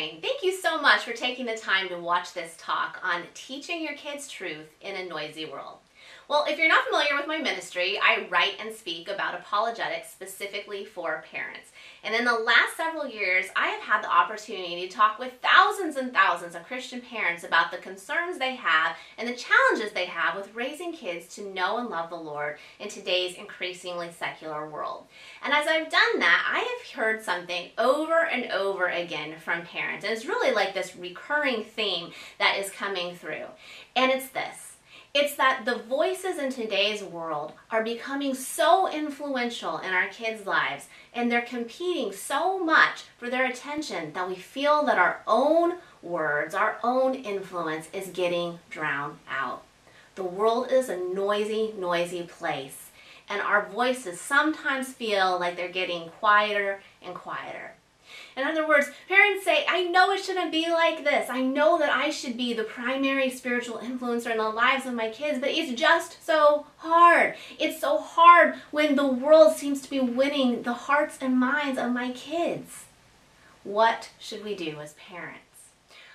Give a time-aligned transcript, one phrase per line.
[0.00, 3.92] Thank you so much for taking the time to watch this talk on teaching your
[3.96, 5.76] kids truth in a noisy world.
[6.30, 10.84] Well, if you're not familiar with my ministry, I write and speak about apologetics specifically
[10.84, 11.72] for parents.
[12.04, 15.96] And in the last several years, I have had the opportunity to talk with thousands
[15.96, 20.36] and thousands of Christian parents about the concerns they have and the challenges they have
[20.36, 25.06] with raising kids to know and love the Lord in today's increasingly secular world.
[25.42, 30.04] And as I've done that, I have heard something over and over again from parents.
[30.04, 33.46] And it's really like this recurring theme that is coming through.
[33.96, 34.69] And it's this
[35.12, 40.86] it's that the voices in today's world are becoming so influential in our kids' lives
[41.12, 46.54] and they're competing so much for their attention that we feel that our own words,
[46.54, 49.64] our own influence is getting drowned out.
[50.14, 52.90] The world is a noisy, noisy place,
[53.28, 57.72] and our voices sometimes feel like they're getting quieter and quieter.
[58.40, 61.28] In other words, parents say, I know it shouldn't be like this.
[61.28, 65.10] I know that I should be the primary spiritual influencer in the lives of my
[65.10, 67.34] kids, but it's just so hard.
[67.58, 71.92] It's so hard when the world seems to be winning the hearts and minds of
[71.92, 72.86] my kids.
[73.62, 75.49] What should we do as parents?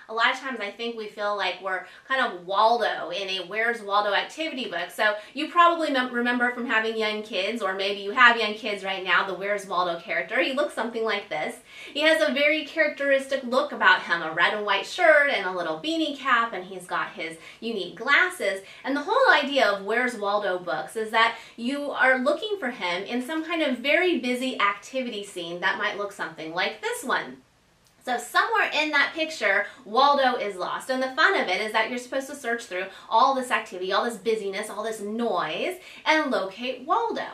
[0.07, 3.45] A lot of times I think we feel like we're kind of Waldo in a
[3.47, 4.89] Where's Waldo activity book.
[4.91, 9.03] So you probably remember from having young kids, or maybe you have young kids right
[9.03, 10.41] now, the Where's Waldo character.
[10.41, 11.55] He looks something like this.
[11.93, 15.51] He has a very characteristic look about him, a red and white shirt and a
[15.51, 18.61] little beanie cap, and he's got his unique glasses.
[18.83, 23.03] And the whole idea of Where's Waldo books is that you are looking for him
[23.03, 27.37] in some kind of very busy activity scene that might look something like this one.
[28.05, 30.91] So somewhere in that picture, Waldo is lost.
[30.91, 33.91] And the fun of it is that you're supposed to search through all this activity,
[33.91, 37.25] all this busyness, all this noise, and locate Waldo.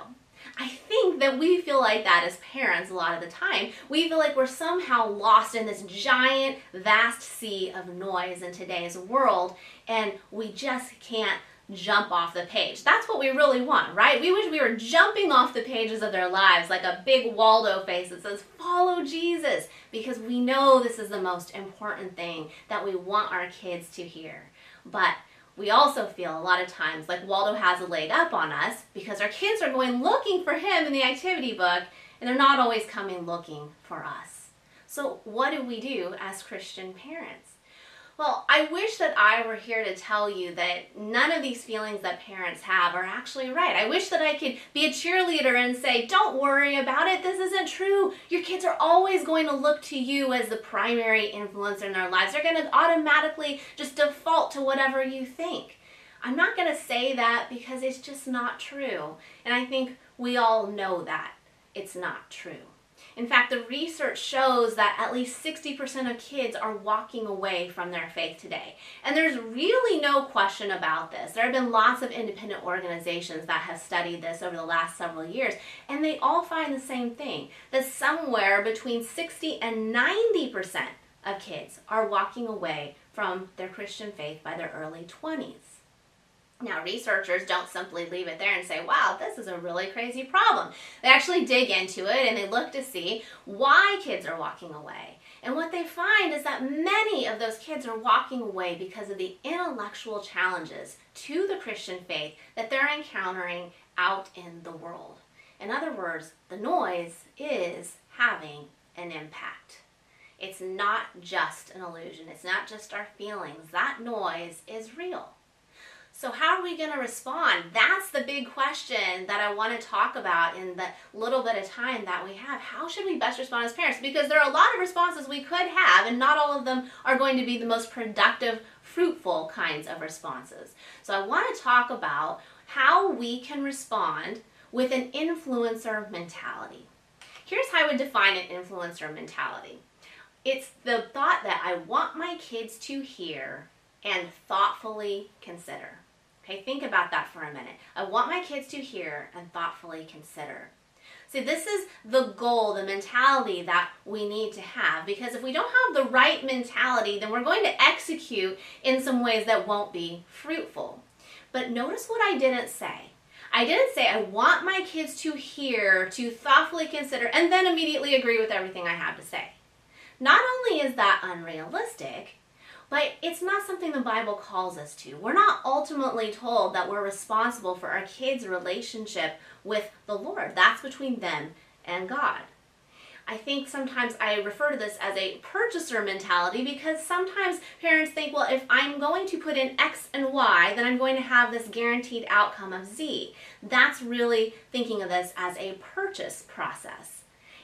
[0.58, 3.72] I think that we feel like that as parents a lot of the time.
[3.90, 8.98] We feel like we're somehow lost in this giant, vast sea of noise in today's
[8.98, 9.56] world,
[9.90, 11.40] and we just can't
[11.74, 12.84] jump off the page.
[12.84, 14.20] That's what we really want, right?
[14.20, 17.86] We wish we were jumping off the pages of their lives like a big Waldo
[17.86, 22.84] face that says, follow Jesus, because we know this is the most important thing that
[22.84, 24.50] we want our kids to hear.
[24.86, 25.16] But
[25.58, 28.84] we also feel a lot of times like Waldo has a leg up on us
[28.94, 31.84] because our kids are going looking for him in the activity book
[32.20, 34.50] and they're not always coming looking for us.
[34.88, 37.50] So, what do we do as Christian parents?
[38.22, 42.04] Well, I wish that I were here to tell you that none of these feelings
[42.04, 43.76] that parents have are actually right.
[43.76, 47.24] I wish that I could be a cheerleader and say, don't worry about it.
[47.24, 48.14] This isn't true.
[48.30, 52.12] Your kids are always going to look to you as the primary influencer in their
[52.12, 52.34] lives.
[52.34, 55.80] They're going to automatically just default to whatever you think.
[56.24, 59.16] I'm not going to say that because it's just not true.
[59.44, 61.31] And I think we all know that
[61.74, 62.68] it's not true.
[63.18, 67.92] In fact, the research shows that at least 60% of kids are walking away from
[67.92, 68.78] their faith today.
[69.04, 71.34] And there's really no question about this.
[71.34, 75.26] There have been lots of independent organizations that have studied this over the last several
[75.26, 75.56] years,
[75.90, 80.86] and they all find the same thing that somewhere between 60 and 90%
[81.26, 85.71] of kids are walking away from their Christian faith by their early 20s.
[86.62, 90.24] Now, researchers don't simply leave it there and say, wow, this is a really crazy
[90.24, 90.74] problem.
[91.02, 95.18] They actually dig into it and they look to see why kids are walking away.
[95.44, 99.18] And what they find is that many of those kids are walking away because of
[99.18, 105.18] the intellectual challenges to the Christian faith that they're encountering out in the world.
[105.60, 109.82] In other words, the noise is having an impact.
[110.40, 113.72] It's not just an illusion, it's not just our feelings.
[113.72, 115.30] That noise is real.
[116.22, 117.64] So, how are we going to respond?
[117.74, 121.68] That's the big question that I want to talk about in the little bit of
[121.68, 122.62] time that we have.
[122.62, 123.98] How should we best respond as parents?
[124.00, 126.92] Because there are a lot of responses we could have, and not all of them
[127.06, 130.75] are going to be the most productive, fruitful kinds of responses.
[131.01, 134.42] So, I want to talk about how we can respond
[134.72, 136.86] with an influencer mentality.
[137.48, 139.80] Here's how I would define an influencer mentality
[140.45, 143.69] it's the thought that I want my kids to hear
[144.04, 146.00] and thoughtfully consider.
[146.51, 147.75] Okay, think about that for a minute.
[147.95, 150.69] I want my kids to hear and thoughtfully consider.
[151.30, 155.53] See, this is the goal, the mentality that we need to have because if we
[155.53, 159.94] don't have the right mentality, then we're going to execute in some ways that won't
[159.94, 161.01] be fruitful.
[161.53, 163.12] But notice what I didn't say.
[163.54, 168.15] I didn't say I want my kids to hear, to thoughtfully consider, and then immediately
[168.15, 169.51] agree with everything I have to say.
[170.19, 172.36] Not only is that unrealistic,
[172.92, 175.16] but it's not something the Bible calls us to.
[175.16, 180.52] We're not ultimately told that we're responsible for our kids' relationship with the Lord.
[180.56, 181.52] That's between them
[181.86, 182.42] and God.
[183.30, 188.36] I think sometimes I refer to this as a purchaser mentality because sometimes parents think,
[188.36, 191.54] well, if I'm going to put in X and Y, then I'm going to have
[191.54, 193.34] this guaranteed outcome of Z.
[193.64, 197.20] That's really thinking of this as a purchase process.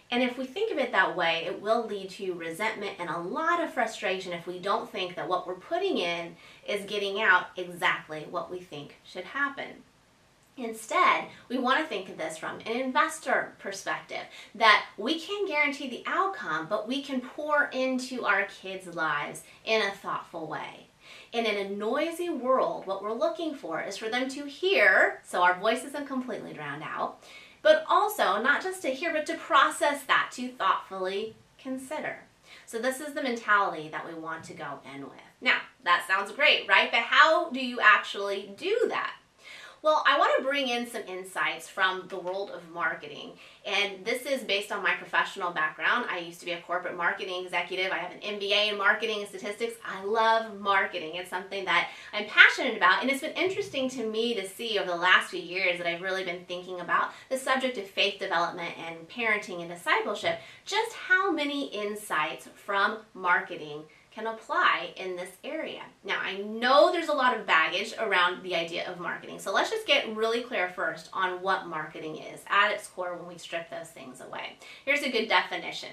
[0.10, 3.20] And if we think of it that way, it will lead to resentment and a
[3.20, 6.36] lot of frustration if we don't think that what we're putting in
[6.68, 9.84] is getting out exactly what we think should happen.
[10.56, 14.24] Instead, we want to think of this from an investor perspective
[14.56, 19.84] that we can guarantee the outcome, but we can pour into our kids' lives in
[19.84, 20.88] a thoughtful way.
[21.32, 25.44] And in a noisy world, what we're looking for is for them to hear, so
[25.44, 27.24] our voice isn't completely drowned out,
[27.62, 32.20] but also not just to hear, but to process that, to thoughtfully consider.
[32.66, 35.20] So, this is the mentality that we want to go in with.
[35.42, 36.92] Now, that sounds great, right?
[36.92, 39.14] But how do you actually do that?
[39.82, 43.34] Well, I want to bring in some insights from the world of marketing.
[43.68, 46.06] And this is based on my professional background.
[46.10, 47.92] I used to be a corporate marketing executive.
[47.92, 49.74] I have an MBA in marketing and statistics.
[49.86, 51.16] I love marketing.
[51.16, 53.02] It's something that I'm passionate about.
[53.02, 56.02] And it's been interesting to me to see over the last few years that I've
[56.02, 61.30] really been thinking about the subject of faith development and parenting and discipleship, just how
[61.30, 63.84] many insights from marketing
[64.18, 65.84] can apply in this area.
[66.04, 69.70] Now, I know there's a lot of baggage around the idea of marketing, so let's
[69.70, 73.70] just get really clear first on what marketing is at its core when we strip
[73.70, 74.58] those things away.
[74.86, 75.90] Here's a good definition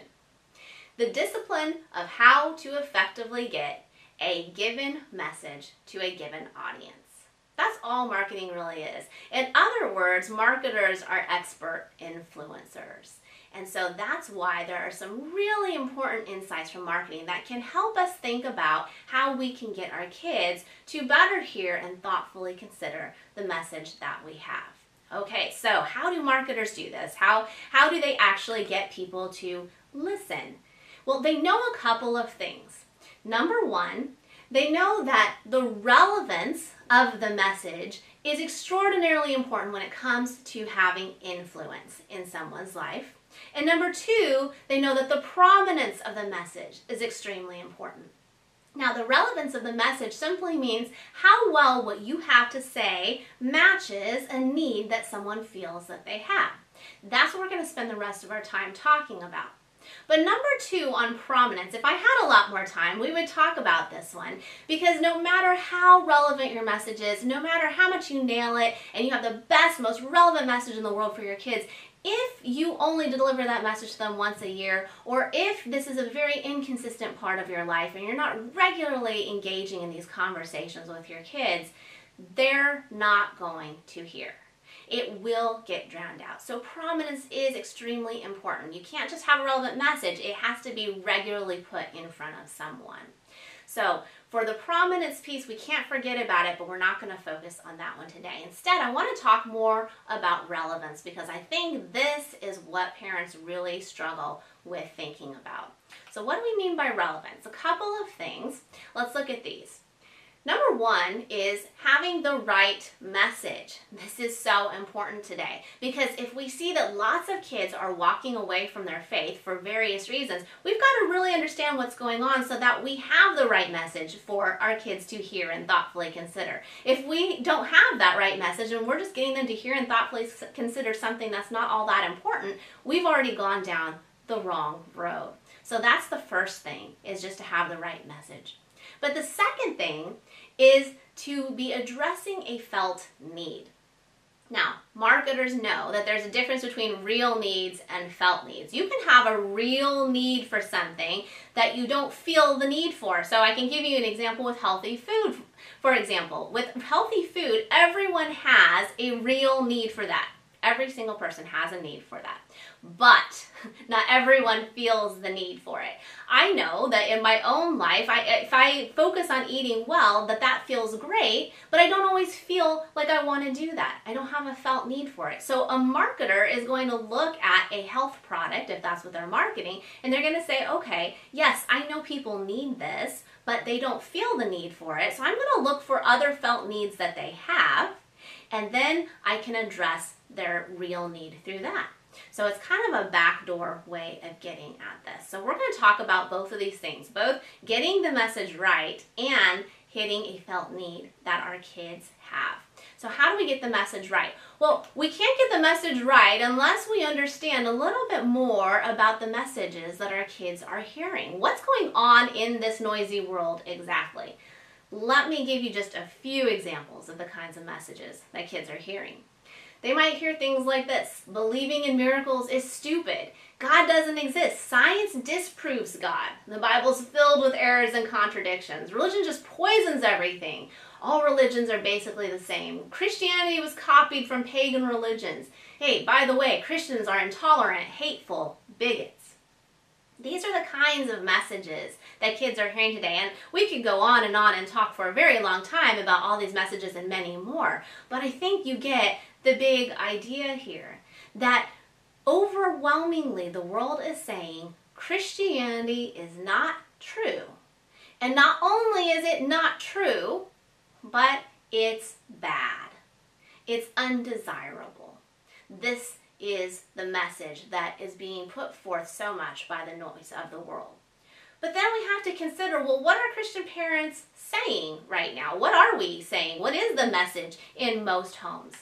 [0.97, 3.87] the discipline of how to effectively get
[4.21, 6.95] a given message to a given audience.
[7.57, 9.07] That's all marketing really is.
[9.33, 13.15] In other words, marketers are expert influencers.
[13.53, 17.97] And so that's why there are some really important insights from marketing that can help
[17.97, 23.15] us think about how we can get our kids to better hear and thoughtfully consider
[23.35, 24.74] the message that we have.
[25.13, 27.15] Okay, so how do marketers do this?
[27.15, 30.57] How, how do they actually get people to listen?
[31.07, 32.85] Well, they know a couple of things.
[33.25, 34.11] Number one,
[34.51, 40.67] they know that the relevance of the message is extraordinarily important when it comes to
[40.67, 43.15] having influence in someone's life.
[43.55, 48.07] And number two, they know that the prominence of the message is extremely important.
[48.77, 53.23] Now, the relevance of the message simply means how well what you have to say
[53.39, 56.51] matches a need that someone feels that they have.
[57.03, 59.51] That's what we're going to spend the rest of our time talking about.
[60.09, 63.59] But number two on prominence, if I had a lot more time, we would talk
[63.59, 68.11] about this one because no matter how relevant your message is, no matter how much
[68.11, 71.23] you nail it, and you have the best, most relevant message in the world for
[71.23, 71.67] your kids,
[72.05, 75.97] if you only deliver that message to them once a year, or if this is
[75.97, 80.89] a very inconsistent part of your life and you're not regularly engaging in these conversations
[80.89, 81.71] with your kids,
[82.35, 84.33] they're not going to hear.
[84.87, 86.43] It will get drowned out.
[86.43, 88.75] So, prominence is extremely important.
[88.75, 92.35] You can't just have a relevant message, it has to be regularly put in front
[92.43, 93.01] of someone.
[93.75, 97.21] So, for the prominence piece, we can't forget about it, but we're not going to
[97.21, 98.45] focus on that one today.
[98.47, 103.35] Instead, I want to talk more about relevance because I think this is what parents
[103.35, 105.73] really struggle with thinking about.
[106.13, 107.47] So, what do we mean by relevance?
[107.47, 108.61] A couple of things.
[108.95, 109.81] Let's look at these.
[110.47, 113.79] Number one is having the right message.
[113.91, 118.37] This is so important today because if we see that lots of kids are walking
[118.37, 122.45] away from their faith for various reasons, we've got to really understand what's going on
[122.45, 126.63] so that we have the right message for our kids to hear and thoughtfully consider.
[126.85, 129.89] If we don't have that right message and we're just getting them to hear and
[129.89, 133.95] thoughtfully consider something that's not all that important, we've already gone down
[134.27, 135.33] the wrong road.
[135.63, 138.59] So that's the first thing is just to have the right message.
[139.01, 140.15] But the second thing
[140.59, 143.69] is to be addressing a felt need.
[144.51, 148.75] Now, marketers know that there's a difference between real needs and felt needs.
[148.75, 151.25] You can have a real need for something
[151.55, 153.25] that you don't feel the need for.
[153.25, 155.37] So, I can give you an example with healthy food.
[155.81, 160.29] For example, with healthy food, everyone has a real need for that.
[160.65, 162.39] Every single person has a need for that.
[162.83, 163.47] But
[163.89, 165.93] not everyone feels the need for it.
[166.29, 170.41] I know that in my own life, I, if I focus on eating well, that
[170.41, 174.01] that feels great, but I don't always feel like I want to do that.
[174.07, 175.43] I don't have a felt need for it.
[175.43, 179.27] So a marketer is going to look at a health product, if that's what they're
[179.27, 183.79] marketing, and they're going to say, okay, yes, I know people need this, but they
[183.79, 185.13] don't feel the need for it.
[185.13, 187.91] So I'm going to look for other felt needs that they have,
[188.51, 191.89] and then I can address their real need through that.
[192.31, 195.29] So it's kind of a backdoor way of getting at this.
[195.29, 199.05] So we're going to talk about both of these things, both getting the message right
[199.19, 202.57] and hitting a felt need that our kids have.
[202.97, 204.33] So, how do we get the message right?
[204.59, 209.21] Well, we can't get the message right unless we understand a little bit more about
[209.21, 211.39] the messages that our kids are hearing.
[211.39, 214.37] What's going on in this noisy world exactly?
[214.95, 218.71] Let me give you just a few examples of the kinds of messages that kids
[218.71, 219.25] are hearing.
[219.83, 223.33] They might hear things like this Believing in miracles is stupid.
[223.59, 224.69] God doesn't exist.
[224.69, 226.31] Science disproves God.
[226.47, 228.93] The Bible's filled with errors and contradictions.
[228.93, 230.69] Religion just poisons everything.
[231.03, 232.83] All religions are basically the same.
[232.91, 235.49] Christianity was copied from pagan religions.
[235.81, 239.24] Hey, by the way, Christians are intolerant, hateful, bigots.
[240.25, 243.19] These are the kinds of messages that kids are hearing today.
[243.21, 246.23] And we could go on and on and talk for a very long time about
[246.23, 247.85] all these messages and many more.
[248.09, 251.01] But I think you get the big idea here
[251.35, 251.69] that
[252.27, 257.43] overwhelmingly the world is saying Christianity is not true.
[258.19, 260.47] And not only is it not true,
[261.03, 261.41] but
[261.71, 262.89] it's bad.
[263.67, 265.19] It's undesirable.
[265.69, 266.17] This
[266.53, 270.61] is the message that is being put forth so much by the noise of the
[270.61, 270.95] world.
[271.61, 275.57] But then we have to consider well, what are Christian parents saying right now?
[275.57, 276.61] What are we saying?
[276.61, 278.75] What is the message in most homes?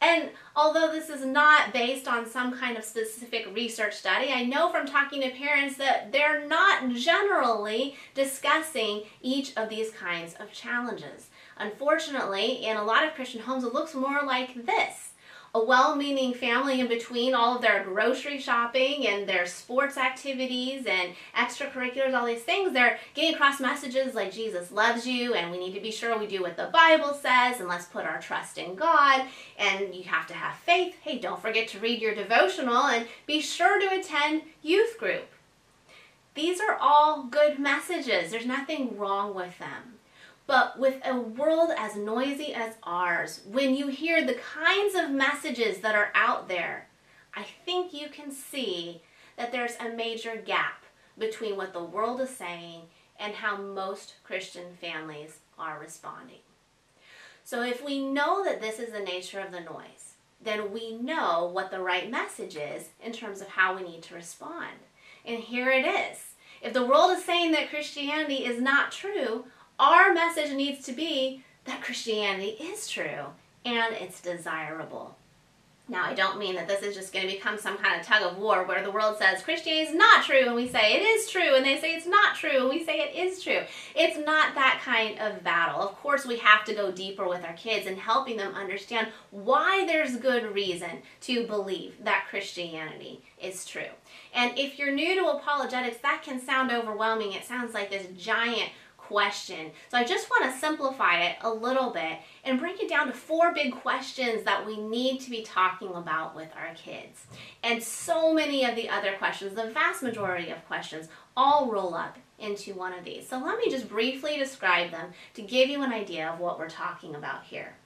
[0.00, 4.70] And although this is not based on some kind of specific research study, I know
[4.70, 11.30] from talking to parents that they're not generally discussing each of these kinds of challenges.
[11.56, 15.07] Unfortunately, in a lot of Christian homes, it looks more like this
[15.54, 20.86] a well meaning family in between all of their grocery shopping and their sports activities
[20.86, 25.58] and extracurriculars, all these things, they're getting across messages like Jesus loves you and we
[25.58, 28.58] need to be sure we do what the Bible says and let's put our trust
[28.58, 29.24] in God
[29.58, 30.96] and you have to have faith.
[31.02, 35.28] Hey, don't forget to read your devotional and be sure to attend youth group.
[36.34, 38.30] These are all good messages.
[38.30, 39.97] There's nothing wrong with them.
[40.48, 45.80] But with a world as noisy as ours, when you hear the kinds of messages
[45.80, 46.88] that are out there,
[47.34, 49.02] I think you can see
[49.36, 50.84] that there's a major gap
[51.18, 52.80] between what the world is saying
[53.20, 56.40] and how most Christian families are responding.
[57.44, 61.50] So if we know that this is the nature of the noise, then we know
[61.52, 64.78] what the right message is in terms of how we need to respond.
[65.26, 66.24] And here it is.
[66.62, 69.44] If the world is saying that Christianity is not true,
[69.78, 73.26] our message needs to be that Christianity is true
[73.64, 75.16] and it's desirable.
[75.90, 78.22] Now, I don't mean that this is just going to become some kind of tug
[78.22, 81.30] of war where the world says Christianity is not true and we say it is
[81.30, 83.60] true, and they say it's not true and we say it is true.
[83.94, 85.80] It's not that kind of battle.
[85.80, 89.86] Of course, we have to go deeper with our kids and helping them understand why
[89.86, 90.90] there's good reason
[91.22, 93.88] to believe that Christianity is true.
[94.34, 97.32] And if you're new to apologetics, that can sound overwhelming.
[97.32, 98.72] It sounds like this giant
[99.08, 99.70] question.
[99.90, 103.14] So I just want to simplify it a little bit and break it down to
[103.14, 107.26] four big questions that we need to be talking about with our kids.
[107.64, 112.18] And so many of the other questions, the vast majority of questions, all roll up
[112.38, 113.26] into one of these.
[113.26, 116.68] So let me just briefly describe them to give you an idea of what we're
[116.68, 117.77] talking about here.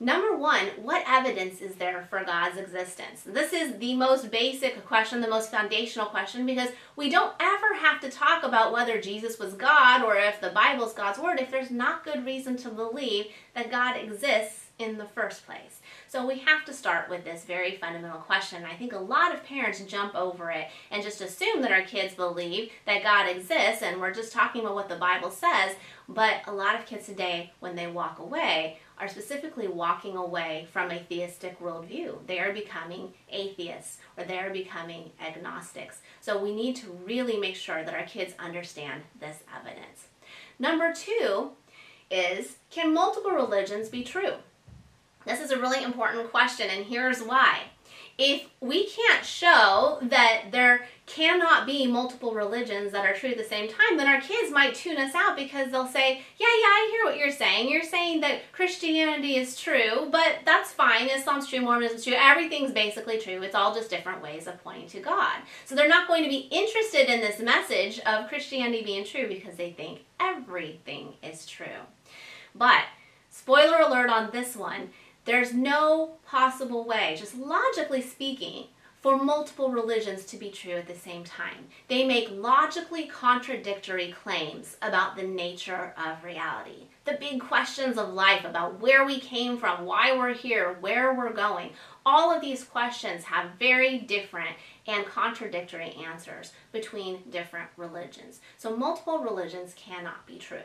[0.00, 3.22] Number one, what evidence is there for God's existence?
[3.24, 8.00] This is the most basic question, the most foundational question, because we don't ever have
[8.00, 11.70] to talk about whether Jesus was God or if the Bible's God's Word if there's
[11.70, 15.80] not good reason to believe that God exists in the first place.
[16.14, 18.64] So we have to start with this very fundamental question.
[18.64, 22.14] I think a lot of parents jump over it and just assume that our kids
[22.14, 25.74] believe that God exists and we're just talking about what the Bible says.
[26.08, 30.92] But a lot of kids today, when they walk away, are specifically walking away from
[30.92, 32.24] a theistic worldview.
[32.28, 35.98] They are becoming atheists or they are becoming agnostics.
[36.20, 40.06] So we need to really make sure that our kids understand this evidence.
[40.60, 41.50] Number two
[42.08, 44.34] is can multiple religions be true?
[45.24, 47.60] This is a really important question, and here's why
[48.16, 53.44] if we can't show that there cannot be multiple religions that are true at the
[53.44, 56.90] same time, then our kids might tune us out because they'll say, Yeah, yeah, I
[56.92, 57.68] hear what you're saying.
[57.68, 61.08] You're saying that Christianity is true, but that's fine.
[61.08, 62.14] Islam's true, Mormonism's true.
[62.16, 63.42] Everything's basically true.
[63.42, 65.38] It's all just different ways of pointing to God.
[65.64, 69.56] So they're not going to be interested in this message of Christianity being true because
[69.56, 71.66] they think everything is true.
[72.54, 72.84] But,
[73.28, 74.90] spoiler alert on this one
[75.24, 78.66] there's no possible way, just logically speaking,
[79.04, 81.66] for multiple religions to be true at the same time.
[81.88, 86.86] They make logically contradictory claims about the nature of reality.
[87.04, 91.34] The big questions of life about where we came from, why we're here, where we're
[91.34, 91.72] going,
[92.06, 98.40] all of these questions have very different and contradictory answers between different religions.
[98.56, 100.64] So multiple religions cannot be true.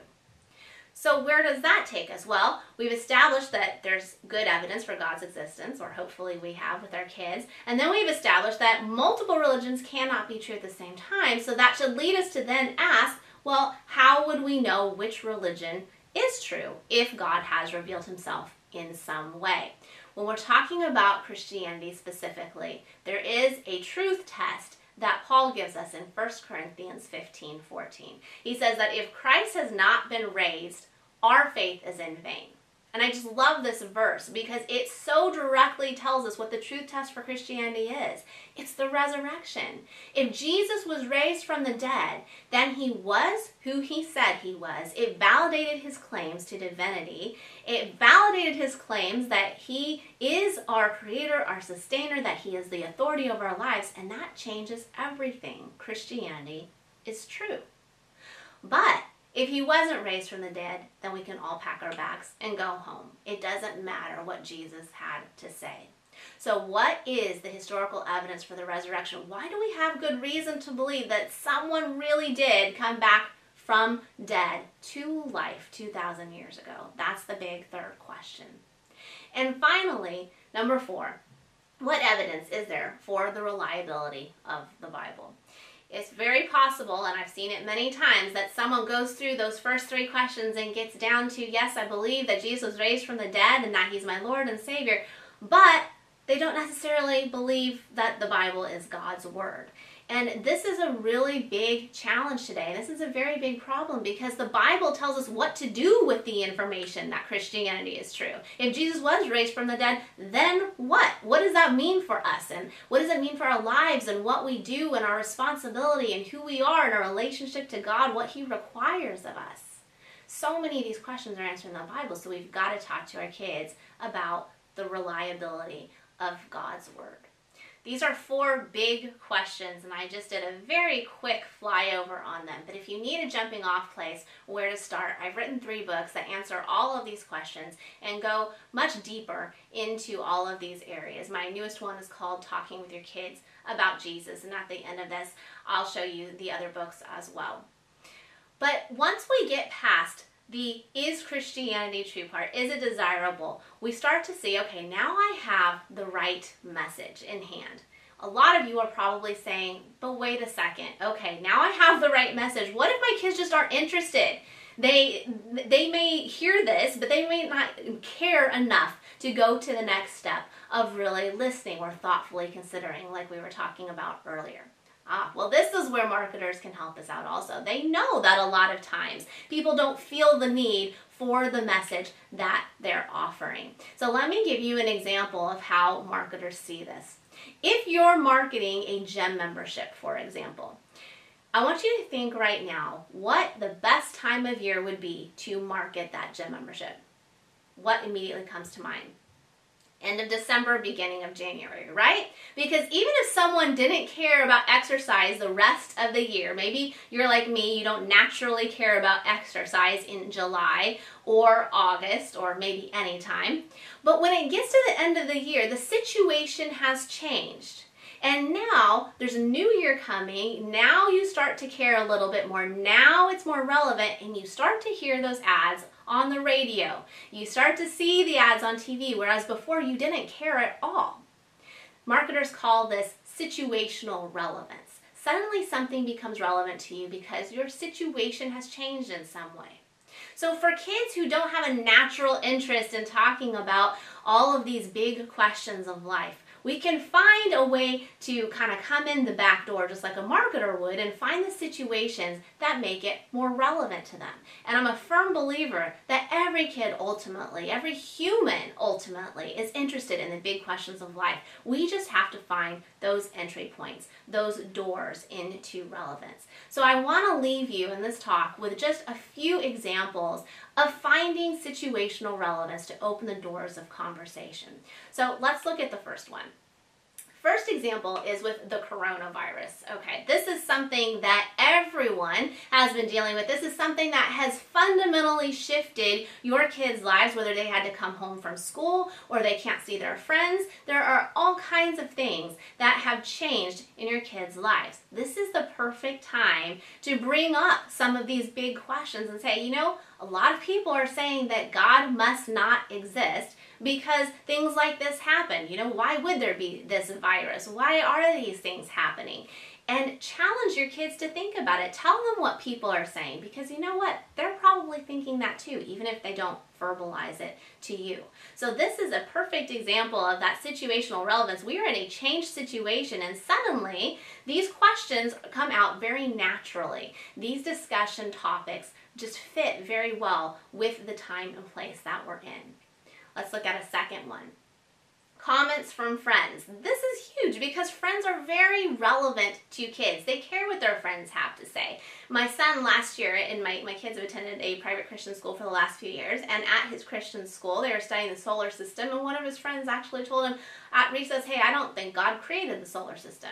[1.01, 2.25] So, where does that take us?
[2.25, 6.93] Well, we've established that there's good evidence for God's existence, or hopefully we have with
[6.93, 7.45] our kids.
[7.65, 11.39] And then we've established that multiple religions cannot be true at the same time.
[11.39, 15.83] So, that should lead us to then ask well, how would we know which religion
[16.13, 19.71] is true if God has revealed himself in some way?
[20.15, 25.93] When we're talking about Christianity specifically, there is a truth test that Paul gives us
[25.93, 28.15] in 1 Corinthians 15 14.
[28.43, 30.87] He says that if Christ has not been raised,
[31.21, 32.49] our faith is in vain.
[32.91, 36.87] And I just love this verse because it so directly tells us what the truth
[36.87, 38.21] test for Christianity is.
[38.57, 39.81] It's the resurrection.
[40.15, 44.91] If Jesus was raised from the dead, then he was who he said he was.
[44.95, 47.37] It validated his claims to divinity.
[47.67, 52.83] It validated his claims that he is our creator, our sustainer, that he is the
[52.83, 55.69] authority over our lives, and that changes everything.
[55.77, 56.69] Christianity
[57.05, 57.59] is true.
[58.63, 62.31] But if he wasn't raised from the dead, then we can all pack our bags
[62.41, 63.11] and go home.
[63.25, 65.89] It doesn't matter what Jesus had to say.
[66.37, 69.21] So, what is the historical evidence for the resurrection?
[69.27, 74.01] Why do we have good reason to believe that someone really did come back from
[74.25, 76.87] dead to life 2,000 years ago?
[76.97, 78.47] That's the big third question.
[79.33, 81.21] And finally, number four,
[81.79, 85.33] what evidence is there for the reliability of the Bible?
[85.91, 89.87] It's very possible, and I've seen it many times, that someone goes through those first
[89.87, 93.27] three questions and gets down to, yes, I believe that Jesus was raised from the
[93.27, 95.03] dead and that he's my Lord and Savior,
[95.41, 95.83] but
[96.27, 99.71] they don't necessarily believe that the Bible is God's Word.
[100.09, 102.73] And this is a really big challenge today.
[102.75, 106.25] This is a very big problem because the Bible tells us what to do with
[106.25, 108.33] the information that Christianity is true.
[108.57, 111.11] If Jesus was raised from the dead, then what?
[111.21, 112.49] What does that mean for us?
[112.49, 116.13] And what does it mean for our lives and what we do and our responsibility
[116.13, 119.61] and who we are and our relationship to God, what He requires of us?
[120.25, 123.05] So many of these questions are answered in the Bible, so we've got to talk
[123.07, 127.28] to our kids about the reliability of God's Word.
[127.89, 132.59] These are four big questions, and I just did a very quick flyover on them.
[132.67, 136.11] But if you need a jumping off place where to start, I've written three books
[136.11, 141.31] that answer all of these questions and go much deeper into all of these areas.
[141.31, 144.99] My newest one is called Talking with Your Kids About Jesus, and at the end
[144.99, 145.29] of this,
[145.65, 147.65] I'll show you the other books as well.
[148.59, 154.23] But once we get past the is Christianity true part, is it desirable, we start
[154.25, 157.83] to see, okay, now I have the right message in hand.
[158.21, 162.01] A lot of you are probably saying, but wait a second, okay, now I have
[162.01, 162.73] the right message.
[162.73, 164.39] What if my kids just aren't interested?
[164.77, 165.29] They,
[165.67, 167.69] they may hear this, but they may not
[168.01, 173.29] care enough to go to the next step of really listening or thoughtfully considering, like
[173.29, 174.61] we were talking about earlier.
[175.11, 177.63] Ah, well, this is where marketers can help us out also.
[177.65, 182.11] They know that a lot of times people don't feel the need for the message
[182.31, 183.71] that they're offering.
[183.97, 187.17] So, let me give you an example of how marketers see this.
[187.63, 190.79] If you're marketing a gym membership, for example,
[191.53, 195.31] I want you to think right now what the best time of year would be
[195.37, 196.97] to market that gym membership.
[197.75, 199.09] What immediately comes to mind?
[200.01, 202.27] End of December, beginning of January, right?
[202.55, 207.27] Because even if someone didn't care about exercise the rest of the year, maybe you're
[207.27, 213.19] like me, you don't naturally care about exercise in July or August or maybe any
[213.19, 213.63] time.
[214.03, 217.83] But when it gets to the end of the year, the situation has changed.
[218.21, 220.69] And now there's a new year coming.
[220.69, 222.67] Now you start to care a little bit more.
[222.67, 227.03] Now it's more relevant, and you start to hear those ads on the radio.
[227.31, 231.21] You start to see the ads on TV, whereas before you didn't care at all.
[232.05, 234.99] Marketers call this situational relevance.
[235.15, 239.81] Suddenly something becomes relevant to you because your situation has changed in some way.
[240.35, 244.87] So, for kids who don't have a natural interest in talking about all of these
[244.87, 249.31] big questions of life, we can find a way to kind of come in the
[249.31, 253.51] back door just like a marketer would and find the situations that make it more
[253.51, 254.33] relevant to them.
[254.65, 260.31] And I'm a firm believer that every kid ultimately, every human ultimately is interested in
[260.31, 261.39] the big questions of life.
[261.63, 266.47] We just have to find those entry points, those doors into relevance.
[266.69, 270.43] So I want to leave you in this talk with just a few examples
[270.77, 274.69] of finding situational relevance to open the doors of conversation.
[275.11, 276.45] So let's look at the first one.
[277.41, 279.71] First example is with the coronavirus.
[279.95, 283.47] Okay, this is something that everyone has been dealing with.
[283.47, 288.13] This is something that has fundamentally shifted your kids' lives, whether they had to come
[288.13, 290.65] home from school or they can't see their friends.
[290.85, 294.97] There are all kinds of things that have changed in your kids' lives.
[295.09, 299.63] This is the perfect time to bring up some of these big questions and say,
[299.63, 304.75] you know, A lot of people are saying that God must not exist because things
[304.75, 305.67] like this happen.
[305.69, 307.67] You know, why would there be this virus?
[307.67, 309.47] Why are these things happening?
[309.87, 311.93] And challenge your kids to think about it.
[311.93, 314.17] Tell them what people are saying because you know what?
[314.35, 318.19] They're probably thinking that too, even if they don't verbalize it to you.
[318.53, 321.63] So, this is a perfect example of that situational relevance.
[321.63, 327.15] We are in a changed situation, and suddenly these questions come out very naturally.
[327.35, 332.75] These discussion topics just fit very well with the time and place that we're in.
[333.39, 334.51] Let's look at a second one.
[335.37, 336.65] Comments from friends.
[336.81, 340.25] This is huge because friends are very relevant to kids.
[340.25, 342.01] They care what their friends have to say.
[342.27, 345.63] My son last year, and my, my kids have attended a private Christian school for
[345.63, 349.07] the last few years, and at his Christian school, they were studying the solar system,
[349.07, 350.59] and one of his friends actually told him
[350.91, 353.51] at recess, Hey, I don't think God created the solar system.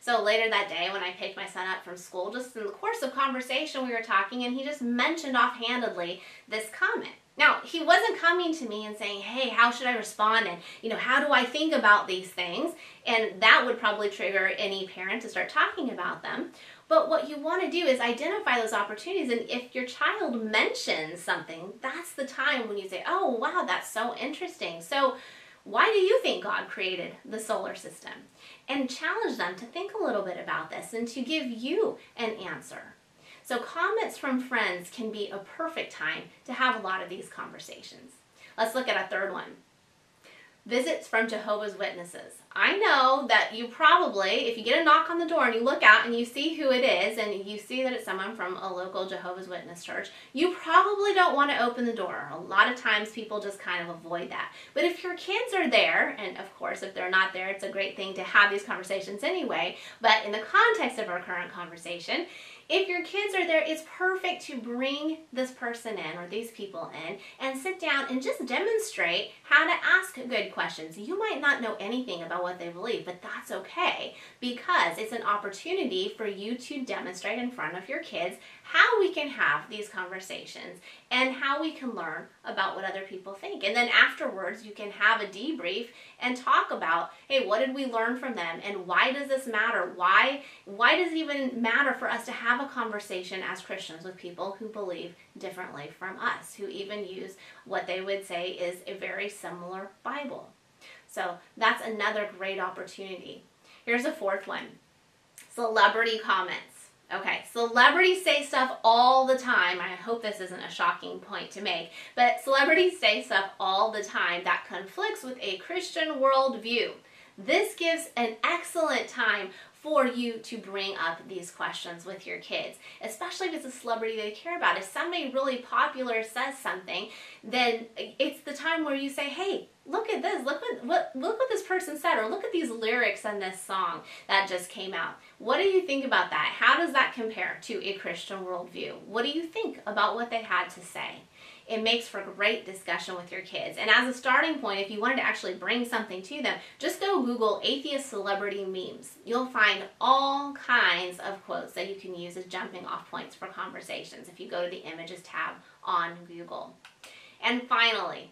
[0.00, 2.70] So later that day, when I picked my son up from school, just in the
[2.70, 7.12] course of conversation, we were talking, and he just mentioned offhandedly this comment.
[7.38, 10.48] Now, he wasn't coming to me and saying, hey, how should I respond?
[10.48, 12.72] And, you know, how do I think about these things?
[13.06, 16.50] And that would probably trigger any parent to start talking about them.
[16.88, 19.30] But what you want to do is identify those opportunities.
[19.30, 23.90] And if your child mentions something, that's the time when you say, oh, wow, that's
[23.90, 24.82] so interesting.
[24.82, 25.16] So,
[25.64, 28.12] why do you think God created the solar system?
[28.68, 32.30] And challenge them to think a little bit about this and to give you an
[32.36, 32.94] answer.
[33.48, 37.30] So comments from friends can be a perfect time to have a lot of these
[37.30, 38.12] conversations.
[38.58, 39.56] Let's look at a third one.
[40.66, 42.42] Visits from Jehovah's Witnesses.
[42.52, 45.64] I know that you probably, if you get a knock on the door and you
[45.64, 48.58] look out and you see who it is and you see that it's someone from
[48.58, 52.28] a local Jehovah's Witness church, you probably don't want to open the door.
[52.34, 54.52] A lot of times people just kind of avoid that.
[54.74, 57.70] But if your kids are there, and of course, if they're not there, it's a
[57.70, 59.78] great thing to have these conversations anyway.
[60.02, 62.26] But in the context of our current conversation,
[62.68, 66.90] if your kids are there, it's perfect to bring this person in or these people
[67.08, 70.98] in and sit down and just demonstrate how to ask good questions.
[70.98, 75.22] You might not know anything about what they believe, but that's okay because it's an
[75.22, 78.36] opportunity for you to demonstrate in front of your kids
[78.70, 83.32] how we can have these conversations and how we can learn about what other people
[83.32, 83.64] think.
[83.64, 85.86] And then afterwards, you can have a debrief
[86.20, 89.92] and talk about, hey, what did we learn from them and why does this matter?
[89.96, 94.18] Why why does it even matter for us to have a conversation as Christians with
[94.18, 98.98] people who believe differently from us, who even use what they would say is a
[98.98, 100.50] very similar Bible.
[101.10, 103.44] So, that's another great opportunity.
[103.86, 104.66] Here's a fourth one.
[105.54, 106.77] Celebrity comments.
[107.10, 109.80] Okay, celebrities say stuff all the time.
[109.80, 114.04] I hope this isn't a shocking point to make, but celebrities say stuff all the
[114.04, 116.90] time that conflicts with a Christian worldview.
[117.38, 119.50] This gives an excellent time
[119.82, 124.16] for you to bring up these questions with your kids, especially if it's a celebrity
[124.16, 124.76] they care about.
[124.76, 127.08] If somebody really popular says something,
[127.44, 130.44] then it's the time where you say, "Hey, look at this.
[130.44, 133.60] Look what, what look what this person said or look at these lyrics in this
[133.60, 136.54] song that just came out." What do you think about that?
[136.58, 139.00] How does that compare to a Christian worldview?
[139.02, 141.22] What do you think about what they had to say?
[141.68, 143.76] It makes for great discussion with your kids.
[143.78, 146.98] And as a starting point, if you wanted to actually bring something to them, just
[146.98, 149.16] go Google atheist celebrity memes.
[149.26, 153.48] You'll find all kinds of quotes that you can use as jumping off points for
[153.48, 156.74] conversations if you go to the images tab on Google.
[157.42, 158.30] And finally,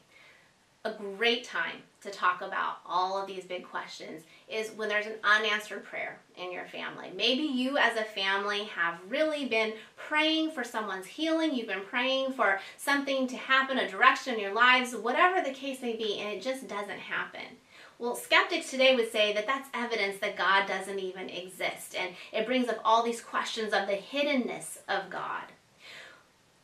[0.87, 5.16] a great time to talk about all of these big questions is when there's an
[5.25, 7.11] unanswered prayer in your family.
[7.14, 12.33] Maybe you as a family have really been praying for someone's healing, you've been praying
[12.33, 16.33] for something to happen, a direction in your lives, whatever the case may be, and
[16.33, 17.57] it just doesn't happen.
[17.99, 22.46] Well, skeptics today would say that that's evidence that God doesn't even exist, and it
[22.46, 25.44] brings up all these questions of the hiddenness of God.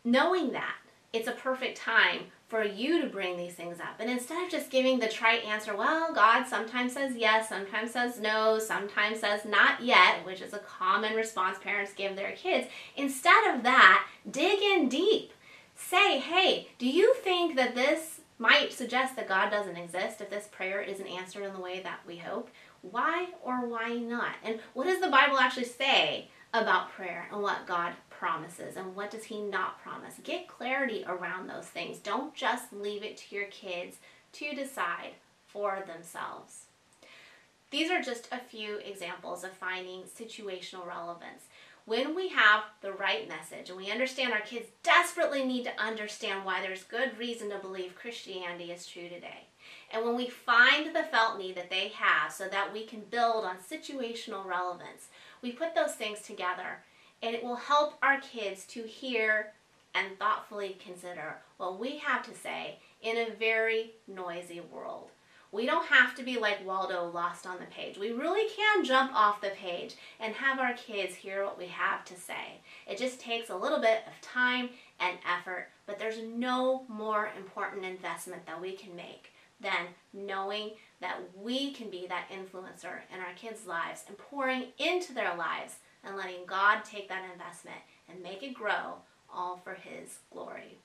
[0.05, 0.77] Knowing that,
[1.13, 3.99] it's a perfect time for you to bring these things up.
[3.99, 8.21] And instead of just giving the trite answer, well, God sometimes says yes, sometimes says
[8.21, 13.55] no, sometimes says not yet, which is a common response parents give their kids, instead
[13.55, 15.33] of that, dig in deep.
[15.75, 20.49] Say, hey, do you think that this might suggest that God doesn't exist if this
[20.53, 22.51] prayer isn't answered in the way that we hope?
[22.83, 24.35] Why or why not?
[24.45, 29.11] And what does the Bible actually say about prayer and what God promises and what
[29.11, 30.15] does he not promise.
[30.23, 31.99] Get clarity around those things.
[31.99, 33.97] Don't just leave it to your kids
[34.35, 35.13] to decide
[35.47, 36.67] for themselves.
[37.71, 41.45] These are just a few examples of finding situational relevance.
[41.85, 46.45] When we have the right message and we understand our kids desperately need to understand
[46.45, 49.47] why there's good reason to believe Christianity is true today.
[49.93, 53.45] And when we find the felt need that they have so that we can build
[53.45, 55.09] on situational relevance,
[55.43, 56.83] we put those things together
[57.23, 59.53] and it will help our kids to hear
[59.95, 65.11] and thoughtfully consider what we have to say in a very noisy world.
[65.51, 67.99] We don't have to be like Waldo lost on the page.
[67.99, 72.07] We really can jump off the page and have our kids hear what we have
[72.07, 72.61] to say.
[72.89, 77.85] It just takes a little bit of time and effort, but there's no more important
[77.85, 80.71] investment that we can make than knowing
[81.03, 85.77] that we can be that influencer in our kids' lives and pouring into their lives
[86.05, 88.97] and letting God take that investment and make it grow
[89.33, 90.79] all for His glory.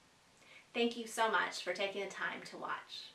[0.73, 3.13] Thank you so much for taking the time to watch.